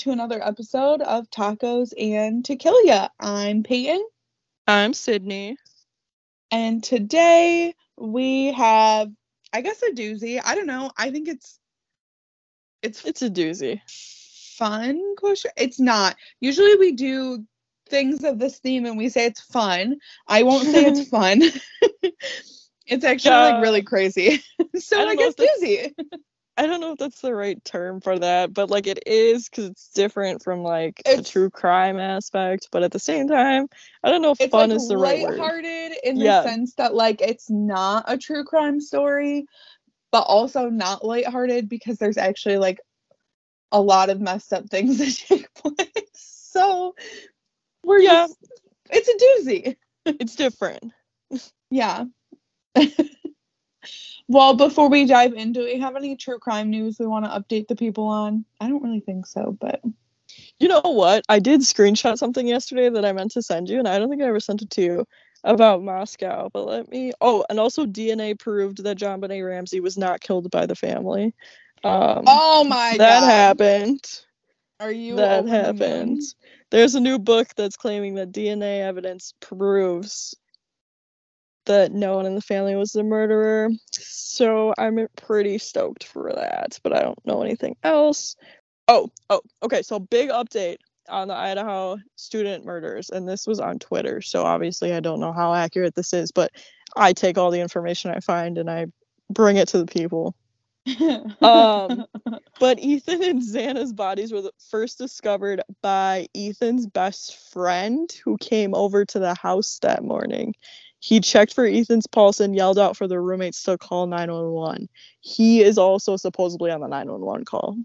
[0.00, 3.10] to another episode of Tacos and Tequila.
[3.20, 4.04] I'm Peyton,
[4.66, 5.56] I'm Sydney.
[6.50, 9.10] and today we have,
[9.52, 10.40] I guess, a doozy.
[10.44, 10.90] I don't know.
[10.96, 11.58] I think it's
[12.82, 13.80] it's It's a doozy.
[14.56, 15.50] fun question.
[15.56, 16.16] It's not.
[16.40, 17.44] Usually we do
[17.90, 19.96] things of this theme and we say it's fun.
[20.26, 21.42] I won't say it's fun.
[22.86, 24.42] it's actually like really crazy.
[24.78, 25.94] so I I, guess doozy.
[26.56, 29.66] I don't know if that's the right term for that, but like it is because
[29.70, 32.68] it's different from like the true crime aspect.
[32.70, 33.66] But at the same time,
[34.04, 35.38] I don't know if it's fun like is the right word.
[35.38, 36.42] lighthearted in the Yeah.
[36.42, 39.46] sense that like it's not a true crime story,
[40.12, 42.80] but also not lighthearted because there's actually like
[43.72, 46.10] a lot of messed up things that take place.
[46.14, 46.94] So
[47.84, 48.26] we're Yeah.
[48.26, 48.38] just
[48.90, 49.76] it's a doozy.
[50.18, 50.92] It's different.
[51.70, 52.04] Yeah.
[54.30, 57.30] well, before we dive into it, we have any true crime news we want to
[57.32, 58.44] update the people on?
[58.60, 59.80] I don't really think so, but
[60.60, 61.24] You know what?
[61.28, 64.22] I did screenshot something yesterday that I meant to send you, and I don't think
[64.22, 65.06] I ever sent it to you
[65.42, 66.48] about Moscow.
[66.52, 67.12] But let me.
[67.20, 71.34] Oh, and also DNA proved that JonBenét Ramsey was not killed by the family.
[71.82, 74.22] Um, oh my that god, happened.
[74.78, 75.76] Are you that over the moon?
[75.78, 76.22] happened.
[76.70, 80.36] There's a new book that's claiming that DNA evidence proves
[81.66, 83.70] that no one in the family was the murderer.
[83.92, 88.36] So I'm pretty stoked for that, but I don't know anything else.
[88.88, 89.82] Oh, oh, okay.
[89.82, 90.76] So big update
[91.08, 94.20] on the Idaho student murders, and this was on Twitter.
[94.20, 96.50] So obviously I don't know how accurate this is, but
[96.96, 98.86] I take all the information I find and I
[99.30, 100.34] bring it to the people.
[101.42, 102.04] Um,
[102.58, 108.74] but Ethan and Xana's bodies were the- first discovered by Ethan's best friend who came
[108.74, 110.54] over to the house that morning.
[111.00, 114.88] He checked for Ethan's pulse and yelled out for the roommates to call 911.
[115.20, 117.78] He is also supposedly on the 911 call.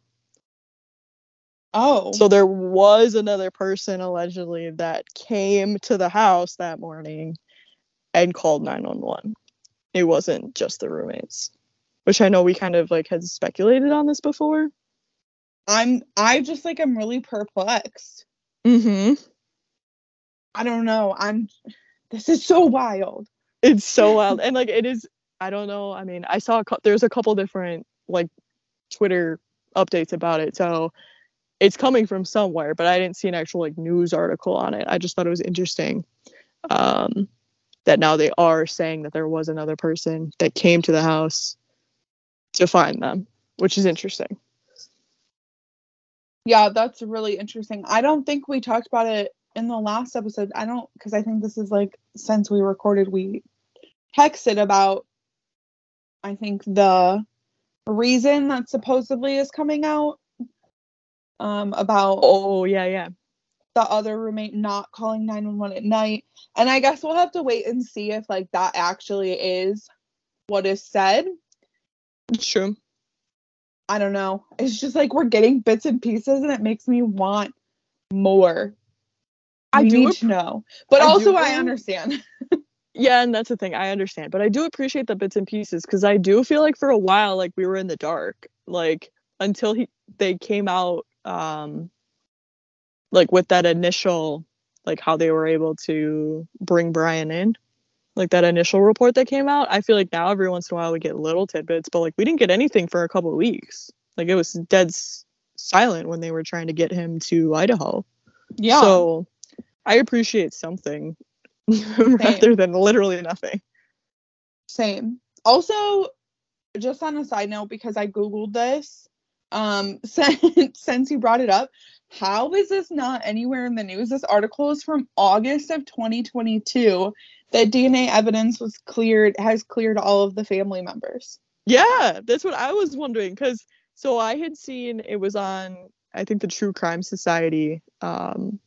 [1.74, 7.38] oh, So there was another person allegedly that came to the house that morning
[8.14, 9.34] and called 911.
[9.94, 11.52] It wasn't just the roommates,
[12.03, 14.68] which I know we kind of like had speculated on this before.
[15.68, 18.26] I'm I just like I'm really perplexed.
[18.68, 19.14] Mm-hmm.
[20.53, 21.16] I don't know.
[21.18, 21.47] I'm
[22.12, 23.28] this is so wild.
[23.62, 25.08] It's so wild, and like it is.
[25.40, 25.92] I don't know.
[25.92, 28.28] I mean, I saw a cou- there's a couple different like
[28.94, 29.40] Twitter
[29.76, 30.94] updates about it, so
[31.60, 32.76] it's coming from somewhere.
[32.76, 34.86] But I didn't see an actual like news article on it.
[34.88, 36.06] I just thought it was interesting
[36.70, 37.28] um,
[37.86, 41.58] that now they are saying that there was another person that came to the house
[42.54, 43.28] to find them,
[43.58, 44.38] which is interesting.
[46.46, 47.84] Yeah, that's really interesting.
[47.88, 50.52] I don't think we talked about it in the last episode.
[50.54, 53.44] I don't because I think this is like since we recorded we
[54.18, 55.06] texted about
[56.24, 57.24] I think the
[57.88, 60.20] reason that supposedly is coming out
[61.40, 63.10] um about Oh yeah, yeah.
[63.76, 66.26] the other roommate not calling 911 at night.
[66.58, 69.88] And I guess we'll have to wait and see if like that actually is
[70.48, 71.26] what is said.
[72.32, 72.76] It's true.
[73.88, 74.46] I don't know.
[74.58, 77.54] It's just like we're getting bits and pieces and it makes me want
[78.12, 78.74] more.
[79.80, 80.63] I do need to know.
[80.90, 82.24] But I also I understand.
[82.97, 83.75] Yeah, and that's the thing.
[83.75, 86.78] I understand, but I do appreciate the bits and pieces because I do feel like
[86.78, 91.06] for a while, like we were in the dark, like until he they came out,
[91.25, 91.90] um,
[93.12, 94.46] like with that initial,
[94.85, 97.58] like how they were able to bring Brian in,
[98.16, 99.68] like that initial report that came out.
[99.69, 102.14] I feel like now every once in a while we get little tidbits, but like
[102.18, 103.91] we didn't get anything for a couple of weeks.
[104.16, 105.25] Like it was dead s-
[105.58, 108.06] silent when they were trying to get him to Idaho.
[108.56, 108.80] Yeah.
[108.80, 109.28] So
[109.85, 111.16] I appreciate something
[111.68, 113.62] rather than literally nothing.
[114.67, 115.20] Same.
[115.43, 116.08] Also,
[116.78, 119.08] just on a side note, because I googled this,
[119.52, 121.70] um, since since you brought it up,
[122.09, 124.09] how is this not anywhere in the news?
[124.09, 127.14] This article is from August of 2022.
[127.52, 131.40] That DNA evidence was cleared has cleared all of the family members.
[131.66, 133.31] Yeah, that's what I was wondering.
[133.31, 133.66] Because
[133.96, 135.78] so I had seen it was on,
[136.14, 138.59] I think the True Crime Society um,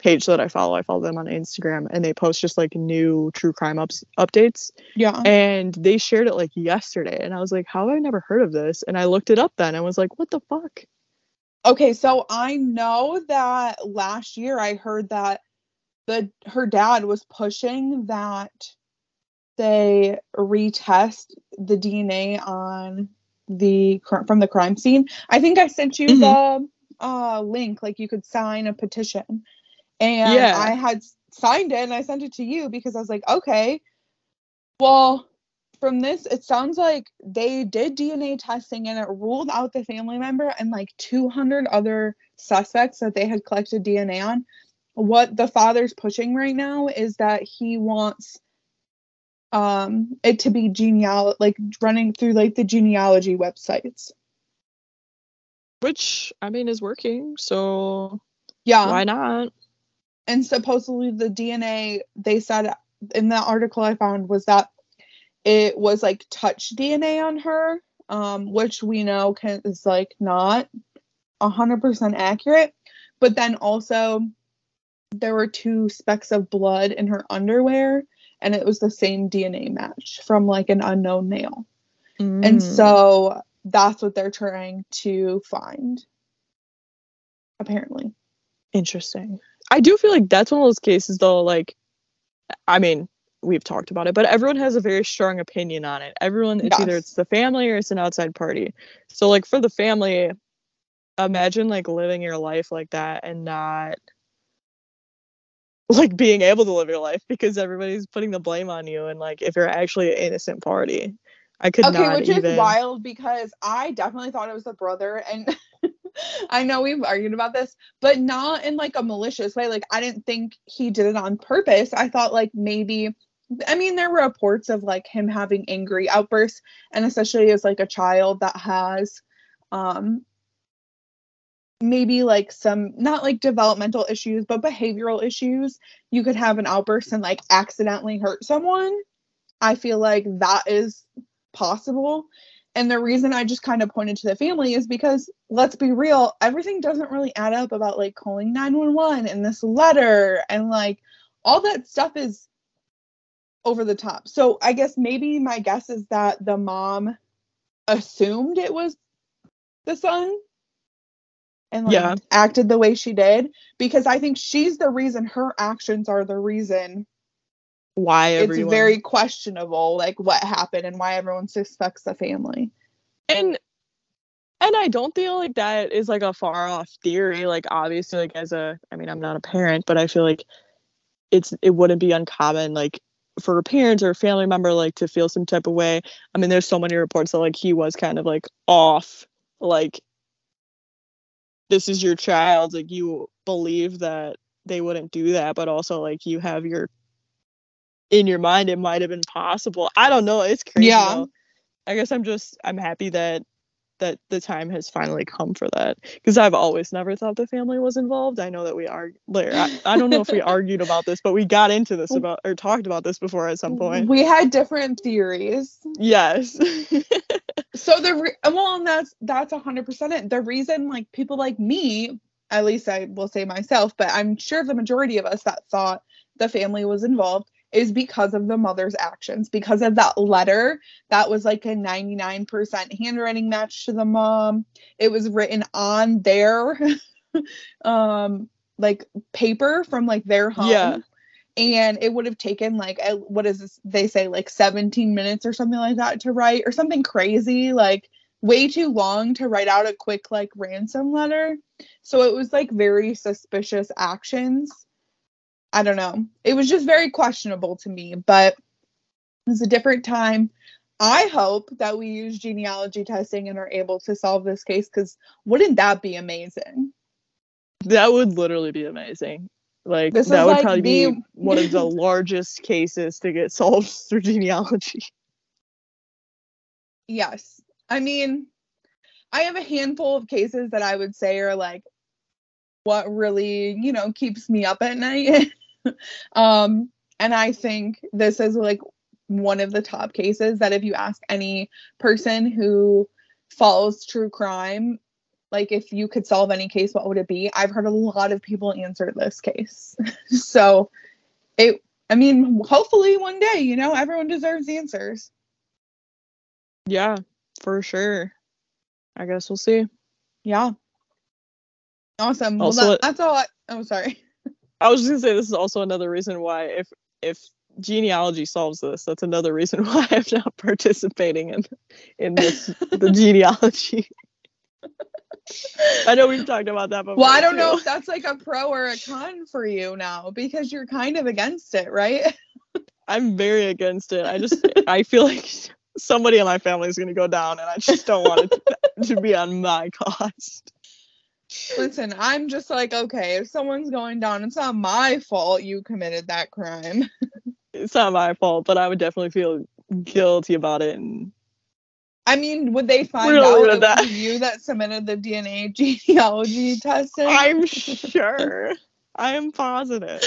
[0.00, 0.74] page that I follow.
[0.74, 4.70] I follow them on Instagram, and they post just like new true crime ups updates.
[4.96, 5.20] Yeah.
[5.24, 8.42] And they shared it like yesterday, and I was like, "How have I never heard
[8.42, 10.84] of this?" And I looked it up then, and was like, "What the fuck?"
[11.64, 15.42] Okay, so I know that last year I heard that
[16.06, 18.50] the her dad was pushing that
[19.56, 23.10] they retest the DNA on
[23.48, 25.06] the from the crime scene.
[25.28, 26.68] I think I sent you the
[27.00, 29.44] uh link like you could sign a petition.
[30.00, 30.56] And Yeah.
[30.56, 31.02] I had
[31.32, 33.80] signed it and I sent it to you because I was like, okay,
[34.80, 35.28] well,
[35.78, 40.18] from this, it sounds like they did DNA testing and it ruled out the family
[40.18, 44.44] member and like 200 other suspects that they had collected DNA on.
[44.94, 48.38] What the father's pushing right now is that he wants
[49.52, 54.12] um it to be genealogy like running through like the genealogy websites.
[55.80, 58.20] Which I mean is working, so
[58.64, 58.86] Yeah.
[58.90, 59.52] why not?
[60.30, 62.72] And supposedly the DNA they said
[63.16, 64.68] in the article I found was that
[65.44, 70.68] it was like touch DNA on her, um, which we know can is like not
[71.42, 72.72] hundred percent accurate.
[73.18, 74.20] But then also
[75.10, 78.04] there were two specks of blood in her underwear,
[78.40, 81.66] and it was the same DNA match from like an unknown male.
[82.20, 82.62] And Mm.
[82.62, 86.00] so that's what they're trying to find.
[87.58, 88.12] Apparently.
[88.72, 89.40] Interesting.
[89.70, 91.76] I do feel like that's one of those cases though, like
[92.66, 93.08] I mean,
[93.42, 96.14] we've talked about it, but everyone has a very strong opinion on it.
[96.20, 98.74] Everyone it's either it's the family or it's an outside party.
[99.08, 100.30] So like for the family,
[101.18, 103.96] imagine like living your life like that and not
[105.88, 109.18] like being able to live your life because everybody's putting the blame on you and
[109.18, 111.14] like if you're actually an innocent party.
[111.62, 111.94] I could not.
[111.94, 115.54] okay, not which even is wild because I definitely thought it was the brother, and
[116.50, 119.68] I know we've argued about this, but not in like a malicious way.
[119.68, 121.92] Like I didn't think he did it on purpose.
[121.92, 123.14] I thought like maybe,
[123.66, 126.62] I mean, there were reports of like him having angry outbursts,
[126.92, 129.22] and especially as like a child that has,
[129.72, 130.24] um,
[131.80, 135.78] maybe like some not like developmental issues, but behavioral issues.
[136.10, 138.96] You could have an outburst and like accidentally hurt someone.
[139.60, 141.04] I feel like that is
[141.52, 142.26] possible.
[142.76, 145.92] And the reason I just kind of pointed to the family is because let's be
[145.92, 150.98] real, everything doesn't really add up about like calling 911 and this letter and like
[151.44, 152.48] all that stuff is
[153.64, 154.28] over the top.
[154.28, 157.16] So I guess maybe my guess is that the mom
[157.88, 158.96] assumed it was
[159.86, 160.34] the son
[161.72, 162.16] and like Yeah.
[162.30, 166.38] acted the way she did because I think she's the reason her actions are the
[166.38, 167.06] reason
[167.94, 172.70] why everyone it's very questionable like what happened and why everyone suspects the family
[173.28, 173.58] and
[174.60, 177.46] and I don't feel like that is like a far off theory.
[177.46, 180.44] Like obviously, like as a, I mean, I'm not a parent, but I feel like
[181.30, 183.00] it's it wouldn't be uncommon like
[183.40, 186.00] for a parent or a family member like to feel some type of way.
[186.34, 189.26] I mean, there's so many reports that like he was kind of like off,
[189.60, 190.00] like
[191.70, 194.36] this is your child, like you believe that
[194.66, 196.90] they wouldn't do that, but also like you have your
[198.10, 199.90] in your mind it might have been possible.
[199.96, 200.42] I don't know.
[200.42, 200.88] It's crazy.
[200.88, 201.14] Yeah.
[201.14, 201.28] though.
[201.86, 203.42] I guess I'm just I'm happy that
[203.98, 207.78] that the time has finally come for that because I've always never thought the family
[207.78, 208.40] was involved.
[208.40, 209.10] I know that we are.
[209.28, 212.10] Like, I, I don't know if we argued about this, but we got into this
[212.10, 214.08] about or talked about this before at some point.
[214.08, 216.52] we had different theories Yes.
[217.74, 222.18] so the re- well and that's that's 100% it the reason like people like me
[222.50, 226.02] at least i will say myself but i'm sure the majority of us that thought
[226.36, 231.30] the family was involved is because of the mother's actions because of that letter that
[231.30, 234.64] was like a 99% handwriting match to the mom.
[234.98, 236.78] It was written on their
[237.84, 238.48] um
[238.78, 240.70] like paper from like their home.
[240.70, 240.98] Yeah.
[241.56, 245.52] and it would have taken like what is this they say like 17 minutes or
[245.52, 248.08] something like that to write or something crazy like
[248.42, 251.56] way too long to write out a quick like ransom letter.
[252.02, 254.86] So it was like very suspicious actions
[255.72, 260.04] i don't know it was just very questionable to me but it was a different
[260.04, 260.50] time
[260.98, 265.16] i hope that we use genealogy testing and are able to solve this case because
[265.44, 266.92] wouldn't that be amazing
[267.84, 269.48] that would literally be amazing.
[269.84, 273.52] Like This that would like probably the- be one of the largest cases to get
[273.52, 275.00] solved through genealogy.
[277.08, 277.60] Yes.
[277.88, 278.46] I mean,
[279.32, 281.82] I have a handful of cases that I would say are like
[282.84, 285.52] what really, you know, keeps me up at night.
[286.34, 288.80] um, and I think this is like
[289.26, 293.08] one of the top cases that if you ask any person who
[293.50, 294.98] follows true crime,
[295.52, 297.50] like if you could solve any case, what would it be?
[297.54, 299.96] I've heard a lot of people answer this case.
[300.26, 300.90] so
[301.56, 305.30] it I mean, hopefully one day, you know, everyone deserves answers.
[306.86, 307.16] Yeah,
[307.62, 308.32] for sure.
[309.16, 309.86] I guess we'll see.
[310.42, 310.72] Yeah.
[312.18, 312.58] Awesome.
[312.58, 313.36] Well, Also- that, that's all.
[313.36, 314.20] I, oh, sorry.
[314.80, 316.88] I was just gonna say this is also another reason why if
[317.22, 317.38] if
[317.78, 321.64] genealogy solves this, that's another reason why I'm not participating in
[322.18, 324.08] in this the genealogy.
[326.06, 327.16] I know we've talked about that before.
[327.16, 330.30] Well, I don't know if that's like a pro or a con for you now
[330.30, 332.36] because you're kind of against it, right?
[333.08, 334.24] I'm very against it.
[334.24, 335.50] I just I feel like
[335.98, 338.62] somebody in my family is gonna go down, and I just don't want it
[339.02, 340.72] to, to be on my cost.
[341.76, 346.28] Listen, I'm just like, okay, if someone's going down, it's not my fault you committed
[346.28, 347.08] that crime.
[347.72, 349.64] It's not my fault, but I would definitely feel
[350.02, 350.96] guilty about it.
[350.96, 351.30] And
[352.26, 354.00] I mean, would they find out it that.
[354.00, 355.72] was you that submitted the DNA
[356.06, 357.26] genealogy testing?
[357.28, 358.72] I'm sure.
[359.14, 360.20] I am positive.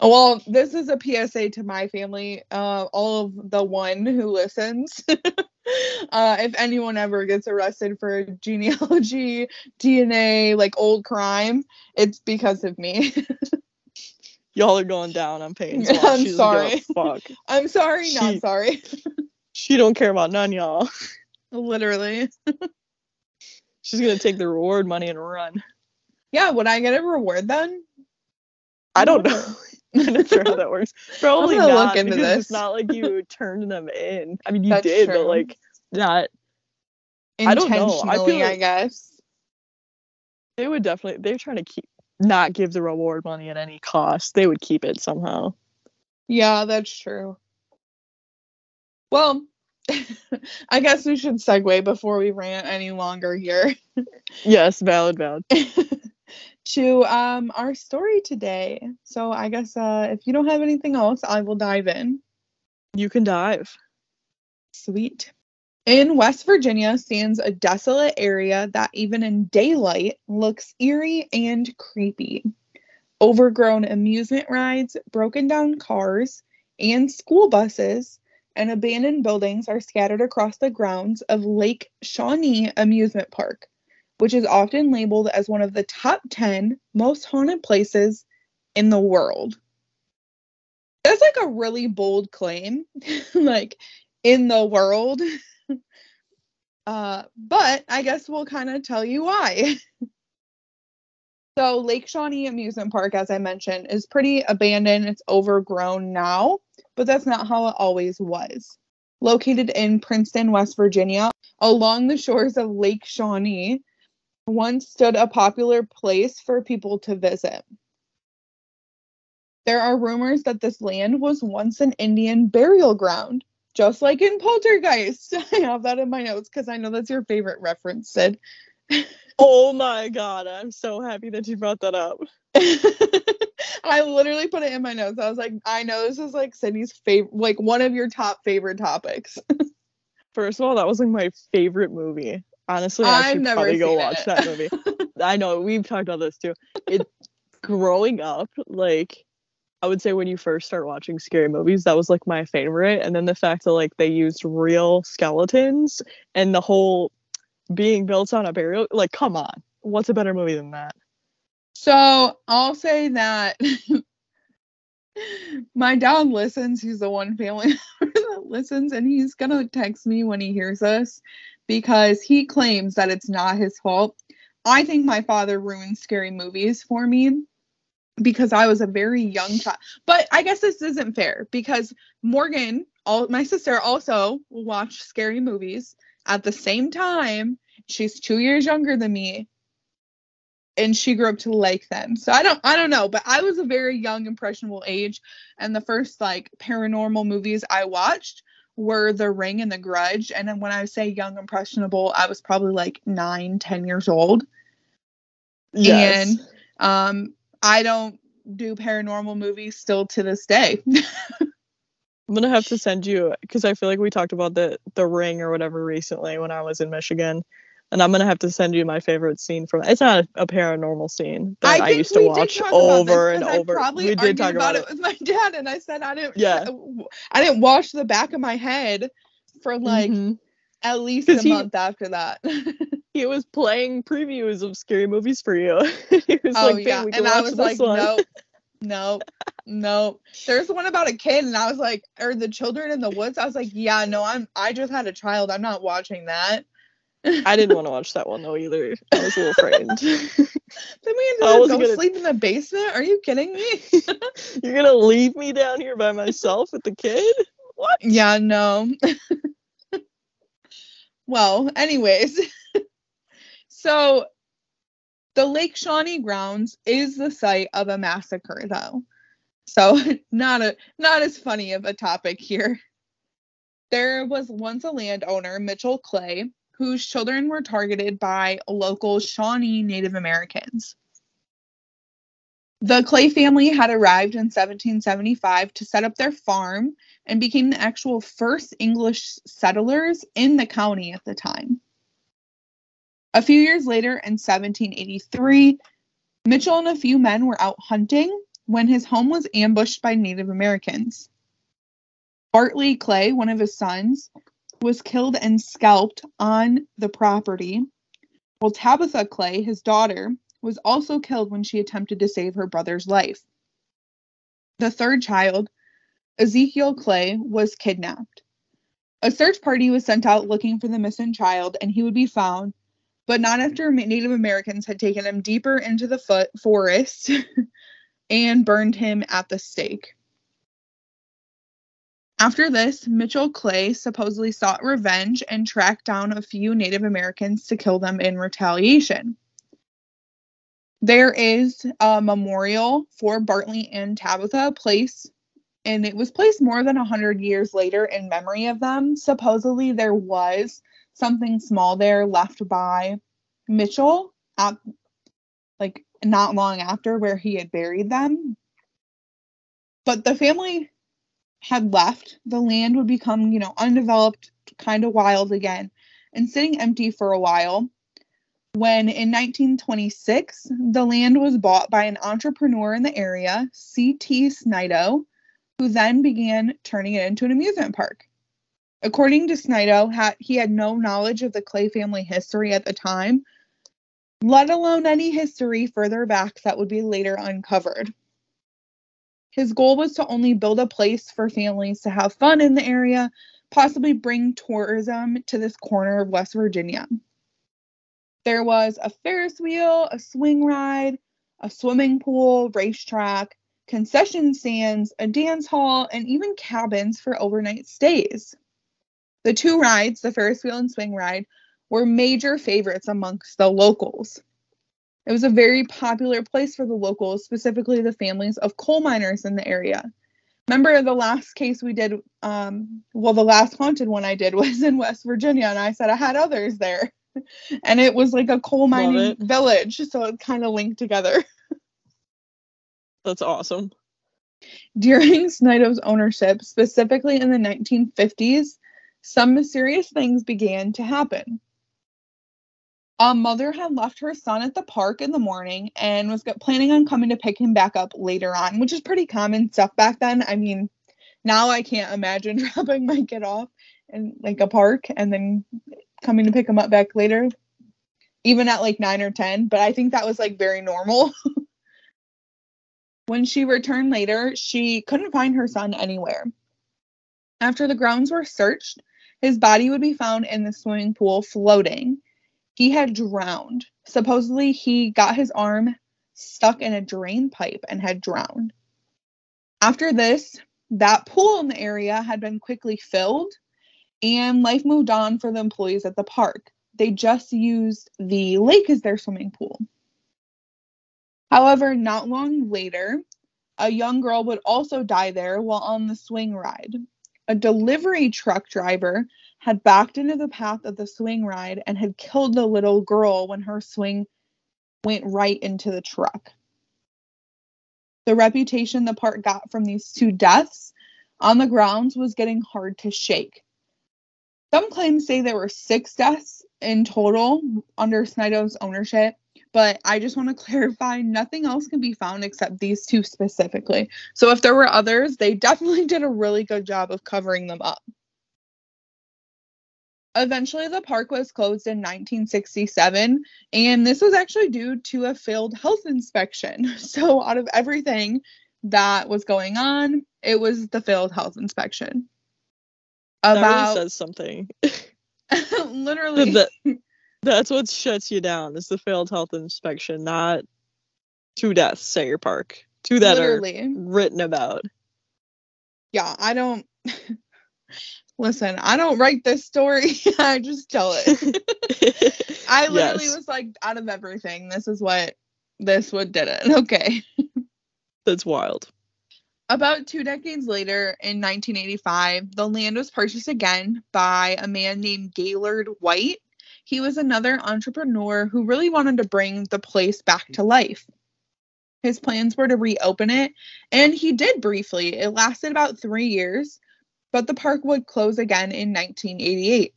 [0.00, 5.02] Well, this is a PSA to my family, uh, all of the one who listens.
[5.08, 9.48] uh, if anyone ever gets arrested for genealogy,
[9.80, 13.14] DNA, like old crime, it's because of me.
[14.54, 15.86] Y'all are going down I'm paying.
[15.88, 16.80] I'm sorry.
[16.94, 17.22] Fuck.
[17.46, 18.82] I'm sorry, not sorry.
[19.52, 20.88] She don't care about none, y'all.
[21.52, 22.28] Literally.
[23.82, 25.62] She's gonna take the reward money and run.
[26.32, 27.84] Yeah, would I get a reward then?
[28.94, 29.56] I don't know.
[29.94, 30.92] I'm not sure how that works.
[31.20, 31.68] Probably not.
[31.68, 32.42] look into this.
[32.42, 34.38] It's not like you turned them in.
[34.46, 35.14] I mean, you That's did, true.
[35.14, 35.58] but like
[35.92, 36.28] not.
[37.38, 38.00] I don't know.
[38.02, 39.20] I feel Intentionally, I guess.
[40.56, 41.20] They would definitely.
[41.22, 41.86] They're trying to keep
[42.18, 44.34] not give the reward money at any cost.
[44.34, 45.52] They would keep it somehow.
[46.28, 47.36] Yeah, that's true.
[49.12, 49.44] Well,
[50.68, 53.76] I guess we should segue before we rant any longer here
[54.44, 55.44] Yes, valid, valid.
[56.66, 58.80] To um our story today.
[59.04, 62.20] So I guess uh if you don't have anything else, I will dive in.
[62.94, 63.74] You can dive.
[64.72, 65.32] Sweet.
[65.86, 72.44] In West Virginia stands a desolate area that even in daylight looks eerie and creepy.
[73.20, 76.42] Overgrown amusement rides, broken down cars,
[76.78, 78.18] and school buses
[78.56, 83.66] and abandoned buildings are scattered across the grounds of Lake Shawnee Amusement Park,
[84.18, 88.24] which is often labeled as one of the top 10 most haunted places
[88.74, 89.58] in the world.
[91.04, 92.84] That's like a really bold claim.
[93.34, 93.76] like
[94.26, 95.22] in the world.
[96.86, 99.76] uh, but I guess we'll kind of tell you why.
[101.58, 105.06] so, Lake Shawnee Amusement Park, as I mentioned, is pretty abandoned.
[105.06, 106.58] It's overgrown now,
[106.96, 108.76] but that's not how it always was.
[109.20, 111.30] Located in Princeton, West Virginia,
[111.60, 113.80] along the shores of Lake Shawnee,
[114.46, 117.64] once stood a popular place for people to visit.
[119.64, 124.38] There are rumors that this land was once an Indian burial ground, just like in
[124.38, 125.34] Poltergeist.
[125.52, 128.38] I have that in my notes because I know that's your favorite reference, Sid.
[129.38, 132.20] Oh my god, I'm so happy that you brought that up.
[133.84, 135.18] I literally put it in my notes.
[135.18, 138.42] I was like, I know this is like Sydney's favorite, like one of your top
[138.44, 139.36] favorite topics.
[140.32, 142.42] First of all, that was like my favorite movie.
[142.68, 144.26] Honestly, I I've should never probably go watch it.
[144.26, 144.68] that movie.
[145.22, 146.54] I know we've talked about this too.
[146.88, 147.06] It
[147.62, 149.24] growing up, like
[149.82, 153.02] I would say when you first start watching scary movies, that was like my favorite.
[153.02, 156.02] And then the fact that like they used real skeletons
[156.34, 157.12] and the whole
[157.72, 160.94] being built on a burial, like come on, what's a better movie than that?
[161.74, 163.60] So I'll say that
[165.74, 166.80] my dad listens.
[166.80, 170.80] He's the one family member that listens, and he's gonna text me when he hears
[170.80, 171.20] this
[171.66, 174.16] because he claims that it's not his fault.
[174.64, 177.44] I think my father ruined scary movies for me
[178.20, 179.78] because I was a very young child.
[180.06, 181.92] But I guess this isn't fair because
[182.22, 185.94] Morgan, all my sister also will watch scary movies
[186.26, 187.58] at the same time.
[187.88, 189.48] She's two years younger than me
[190.76, 192.16] and she grew up to like them.
[192.16, 195.20] So I don't I don't know, but I was a very young impressionable age
[195.58, 198.42] and the first like paranormal movies I watched
[198.76, 202.40] were The Ring and The Grudge and then when I say young impressionable, I was
[202.40, 204.44] probably like nine, ten years old.
[205.72, 206.36] Yes.
[206.78, 208.18] Um I don't
[208.54, 210.82] do paranormal movies still to this day.
[212.28, 215.06] I'm gonna have to send you because I feel like we talked about the the
[215.06, 217.42] ring or whatever recently when I was in Michigan,
[217.92, 219.82] and I'm gonna have to send you my favorite scene from.
[219.84, 223.30] It's not a, a paranormal scene that I, think used to watch about this over
[223.30, 223.74] and I over.
[223.74, 224.86] probably We did talk about, it.
[224.90, 226.36] with my dad, and I said I didn't.
[226.36, 226.66] Yeah.
[227.32, 229.10] I didn't wash the back of my head
[229.62, 230.38] for like Mhm.
[230.82, 232.40] at least a he- month after that.
[233.14, 235.78] He was playing previews of scary movies for you.
[236.10, 238.26] he was oh like, yeah, "Babe, we can and I was like, one." nope,
[238.82, 239.22] nope,
[239.64, 240.20] nope.
[240.46, 243.38] There's one about a kid, and I was like, or the children in the woods.
[243.38, 244.46] I was like, yeah, no, I'm.
[244.54, 245.50] I just had a child.
[245.50, 246.66] I'm not watching that.
[247.44, 248.94] I didn't want to watch that one though either.
[249.12, 249.98] I was a little frightened.
[251.04, 252.90] Then we ended up wasn't go gonna- sleep in the basement.
[252.94, 253.80] Are you kidding me?
[254.62, 257.34] You're gonna leave me down here by myself with the kid?
[257.76, 257.98] What?
[258.02, 258.92] Yeah, no.
[261.26, 262.40] well, anyways.
[263.68, 264.26] So
[265.36, 269.02] the Lake Shawnee grounds is the site of a massacre though.
[269.66, 270.00] So
[270.32, 272.80] not a not as funny of a topic here.
[273.92, 280.14] There was once a landowner, Mitchell Clay, whose children were targeted by local Shawnee Native
[280.14, 280.96] Americans.
[282.82, 287.80] The Clay family had arrived in 1775 to set up their farm and became the
[287.80, 291.80] actual first English settlers in the county at the time.
[293.32, 295.78] A few years later, in 1783,
[296.46, 300.48] Mitchell and a few men were out hunting when his home was ambushed by Native
[300.48, 301.30] Americans.
[302.52, 304.30] Bartley Clay, one of his sons,
[304.82, 307.82] was killed and scalped on the property,
[308.58, 313.06] while Tabitha Clay, his daughter, was also killed when she attempted to save her brother's
[313.06, 313.40] life.
[314.78, 315.70] The third child,
[316.38, 318.42] Ezekiel Clay, was kidnapped.
[319.22, 322.26] A search party was sent out looking for the missing child, and he would be
[322.26, 322.74] found,
[323.26, 327.30] but not after Native Americans had taken him deeper into the foot forest
[328.30, 330.15] and burned him at the stake.
[332.38, 337.78] After this, Mitchell Clay supposedly sought revenge and tracked down a few Native Americans to
[337.78, 339.36] kill them in retaliation.
[341.00, 345.30] There is a memorial for Bartley and Tabitha placed,
[345.86, 349.16] and it was placed more than 100 years later in memory of them.
[349.16, 350.82] Supposedly, there was
[351.14, 353.18] something small there left by
[353.66, 354.76] Mitchell at,
[355.80, 358.56] like not long after where he had buried them.
[360.04, 360.90] But the family
[361.68, 365.90] had left, the land would become, you know, undeveloped, kind of wild again,
[366.32, 367.88] and sitting empty for a while.
[368.74, 374.50] When in 1926, the land was bought by an entrepreneur in the area, C.T.
[374.50, 375.24] Snidow,
[375.78, 378.28] who then began turning it into an amusement park.
[379.02, 383.42] According to Snidow, he had no knowledge of the Clay family history at the time,
[384.40, 388.14] let alone any history further back that would be later uncovered.
[389.56, 392.84] His goal was to only build a place for families to have fun in the
[392.84, 393.30] area,
[393.70, 397.08] possibly bring tourism to this corner of West Virginia.
[398.44, 401.18] There was a Ferris wheel, a swing ride,
[401.58, 403.56] a swimming pool, racetrack,
[403.88, 408.54] concession stands, a dance hall, and even cabins for overnight stays.
[409.44, 411.46] The two rides, the Ferris wheel and swing ride,
[411.88, 414.38] were major favorites amongst the locals.
[415.26, 419.44] It was a very popular place for the locals, specifically the families of coal miners
[419.44, 420.04] in the area.
[420.68, 424.82] Remember the last case we did, um, well, the last haunted one I did was
[424.82, 427.12] in West Virginia, and I said I had others there.
[427.84, 431.44] and it was like a coal mining village, so it kind of linked together.
[433.24, 433.90] That's awesome.
[434.98, 438.78] During Snidow's ownership, specifically in the 1950s,
[439.22, 441.60] some mysterious things began to happen.
[443.18, 446.92] A mother had left her son at the park in the morning and was planning
[446.92, 450.20] on coming to pick him back up later on, which is pretty common stuff back
[450.20, 450.44] then.
[450.46, 450.90] I mean,
[451.42, 453.70] now I can't imagine dropping my kid off
[454.10, 455.64] in like a park and then
[456.22, 457.48] coming to pick him up back later,
[458.44, 459.68] even at like nine or 10.
[459.68, 461.32] But I think that was like very normal.
[463.26, 466.44] when she returned later, she couldn't find her son anywhere.
[467.62, 469.00] After the grounds were searched,
[469.40, 472.18] his body would be found in the swimming pool floating
[472.76, 473.86] he had drowned.
[474.06, 475.96] Supposedly, he got his arm
[476.34, 478.74] stuck in a drain pipe and had drowned.
[479.80, 480.56] After this,
[480.90, 483.52] that pool in the area had been quickly filled
[484.22, 486.70] and life moved on for the employees at the park.
[486.94, 489.80] They just used the lake as their swimming pool.
[491.50, 493.22] However, not long later,
[493.78, 496.94] a young girl would also die there while on the swing ride.
[497.48, 499.26] A delivery truck driver
[499.58, 503.48] had backed into the path of the swing ride and had killed the little girl
[503.48, 504.26] when her swing
[505.04, 506.50] went right into the truck.
[508.26, 510.92] The reputation the park got from these two deaths
[511.40, 513.62] on the grounds was getting hard to shake.
[514.74, 517.62] Some claims say there were six deaths in total
[517.96, 519.34] under Snidow's ownership,
[519.72, 524.10] but I just want to clarify nothing else can be found except these two specifically.
[524.34, 527.80] So if there were others, they definitely did a really good job of covering them
[527.80, 528.02] up.
[530.36, 535.74] Eventually, the park was closed in 1967, and this was actually due to a failed
[535.76, 536.86] health inspection.
[536.98, 538.42] So, out of everything
[538.84, 542.28] that was going on, it was the failed health inspection.
[543.42, 544.68] About that really says something.
[545.86, 546.70] literally, that,
[547.42, 548.76] that's what shuts you down.
[548.76, 550.64] Is the failed health inspection, not
[551.54, 553.80] two deaths at your park, two that literally.
[553.80, 554.82] are written about.
[556.12, 556.86] Yeah, I don't.
[558.38, 560.10] Listen, I don't write this story.
[560.38, 561.58] I just tell it.
[562.68, 563.36] I literally Yes.
[563.36, 565.34] was like, out of everything, this is what
[565.78, 566.66] this would did it.
[566.70, 567.22] Okay.
[568.24, 568.88] That's wild.
[569.68, 575.34] About two decades later, in 1985, the land was purchased again by a man named
[575.34, 576.38] Gaylord White.
[576.84, 581.06] He was another entrepreneur who really wanted to bring the place back to life.
[582.02, 583.52] His plans were to reopen it,
[583.90, 585.16] and he did briefly.
[585.16, 586.78] It lasted about three years,
[587.36, 589.92] but the park would close again in 1988.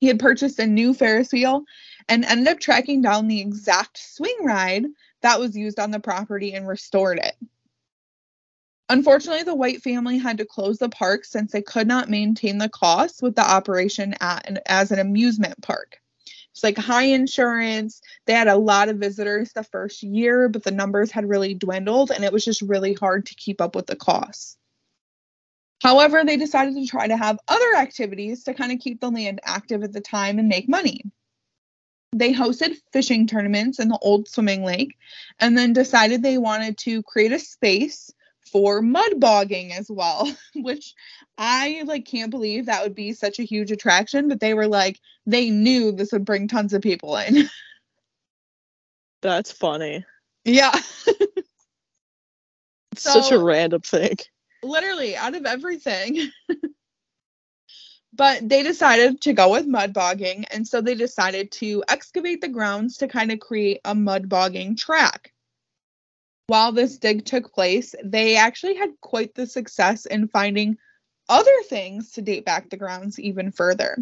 [0.00, 1.64] He had purchased a new Ferris wheel
[2.08, 4.86] and ended up tracking down the exact swing ride
[5.20, 7.34] that was used on the property and restored it.
[8.88, 12.70] Unfortunately, the White family had to close the park since they could not maintain the
[12.70, 15.98] costs with the operation at an, as an amusement park.
[16.52, 18.00] It's like high insurance.
[18.24, 22.10] They had a lot of visitors the first year, but the numbers had really dwindled
[22.10, 24.56] and it was just really hard to keep up with the costs.
[25.82, 29.40] However, they decided to try to have other activities to kind of keep the land
[29.44, 31.02] active at the time and make money.
[32.12, 34.96] They hosted fishing tournaments in the old swimming lake
[35.38, 38.10] and then decided they wanted to create a space
[38.50, 40.94] for mud bogging as well, which
[41.36, 44.98] I like can't believe that would be such a huge attraction, but they were like
[45.26, 47.48] they knew this would bring tons of people in.
[49.22, 50.04] That's funny.
[50.44, 50.72] yeah,
[52.92, 54.16] It's such a random thing.
[54.62, 56.30] Literally out of everything.
[58.12, 62.48] but they decided to go with mud bogging, and so they decided to excavate the
[62.48, 65.32] grounds to kind of create a mud bogging track.
[66.48, 70.78] While this dig took place, they actually had quite the success in finding
[71.28, 73.98] other things to date back the grounds even further.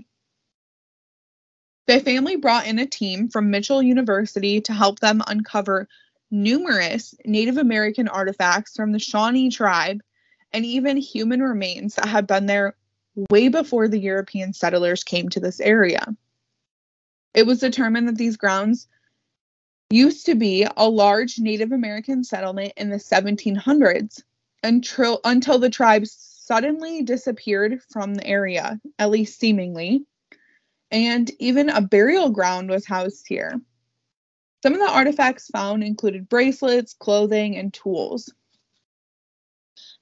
[1.87, 5.89] The family brought in a team from Mitchell University to help them uncover
[6.31, 10.01] numerous Native American artifacts from the Shawnee tribe
[10.53, 12.77] and even human remains that had been there
[13.31, 16.15] way before the European settlers came to this area.
[17.35, 18.89] It was determined that these grounds
[19.91, 24.23] used to be a large Native American settlement in the 1700s
[24.63, 26.13] until, until the tribes
[26.47, 30.05] suddenly disappeared from the area, at least seemingly,
[30.91, 33.61] and even a burial ground was housed here.
[34.63, 38.33] Some of the artifacts found included bracelets, clothing, and tools.